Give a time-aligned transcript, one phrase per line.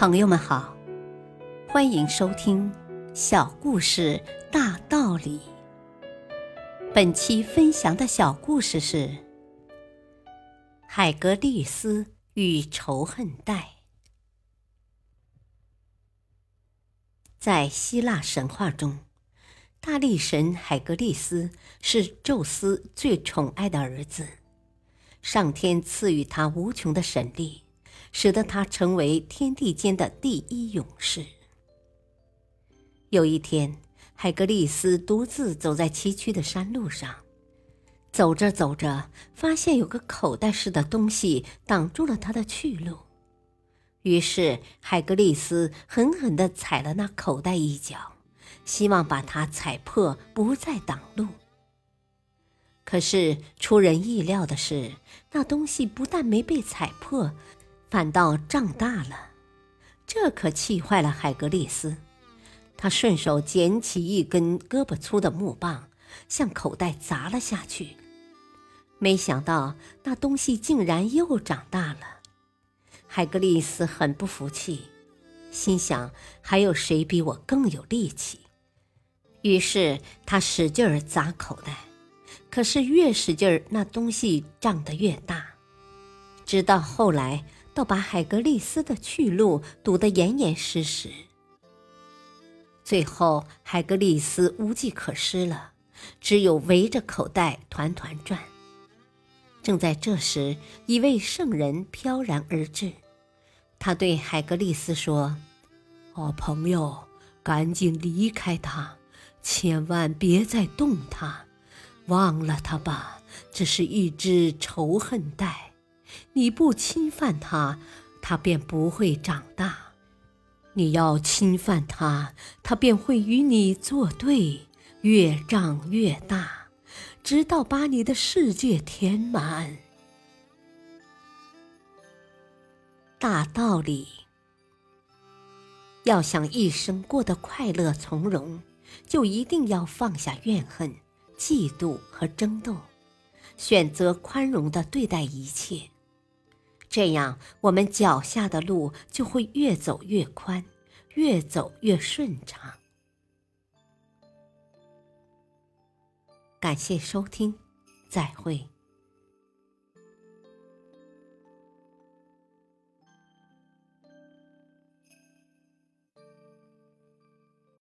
[0.00, 0.74] 朋友们好，
[1.68, 2.72] 欢迎收听
[3.14, 4.18] 《小故事
[4.50, 5.38] 大道理》。
[6.94, 8.96] 本期分享的小故事是
[10.86, 13.54] 《海格力斯与仇恨带》。
[17.38, 19.00] 在希腊神话中，
[19.82, 21.50] 大力神海格力斯
[21.82, 24.26] 是宙斯最宠爱的儿子，
[25.20, 27.64] 上天赐予他无穷的神力。
[28.12, 31.24] 使得他成为天地间的第一勇士。
[33.10, 33.76] 有一天，
[34.14, 37.14] 海格力斯独自走在崎岖的山路上，
[38.12, 42.98] 走着走着，发现有个口袋似的东西挡住了他的去路。
[44.02, 48.14] 于是，海格力斯狠狠地踩了那口袋一脚，
[48.64, 51.26] 希望把它踩破，不再挡路。
[52.84, 54.94] 可是，出人意料的是，
[55.32, 57.32] 那东西不但没被踩破。
[57.90, 59.30] 反倒胀大了，
[60.06, 61.96] 这可气坏了海格力斯。
[62.76, 65.88] 他顺手捡起一根胳膊粗的木棒，
[66.28, 67.96] 向口袋砸了下去。
[69.00, 69.74] 没想到
[70.04, 72.20] 那东西竟然又长大了。
[73.08, 74.84] 海格力斯很不服气，
[75.50, 78.38] 心想：还有谁比我更有力气？
[79.42, 81.76] 于是他使劲儿砸口袋，
[82.50, 85.44] 可是越使劲儿，那东西胀得越大。
[86.46, 87.44] 直到后来。
[87.74, 91.08] 倒把海格力斯的去路堵得严严实实。
[92.82, 95.72] 最后，海格力斯无计可施了，
[96.20, 98.40] 只有围着口袋团团转。
[99.62, 102.92] 正在这时，一位圣人飘然而至，
[103.78, 105.36] 他对海格力斯说
[106.14, 107.04] ：“哦，朋友，
[107.42, 108.96] 赶紧离开他，
[109.42, 111.44] 千万别再动他，
[112.06, 113.20] 忘了他吧，
[113.52, 115.69] 这是一只仇恨带。”
[116.32, 117.78] 你不侵犯它，
[118.22, 119.92] 它便不会长大；
[120.74, 124.60] 你要侵犯它，它便会与你作对，
[125.02, 126.68] 越长越大，
[127.22, 129.76] 直到把你的世界填满。
[133.18, 134.08] 大道理：
[136.04, 138.62] 要想一生过得快乐从容，
[139.06, 140.94] 就一定要放下怨恨、
[141.36, 142.76] 嫉妒和争斗，
[143.58, 145.89] 选择宽容的对待一切。
[146.90, 150.64] 这样，我们脚下的路就会越走越宽，
[151.14, 152.72] 越走越顺畅。
[156.58, 157.54] 感谢收听，
[158.08, 158.68] 再会。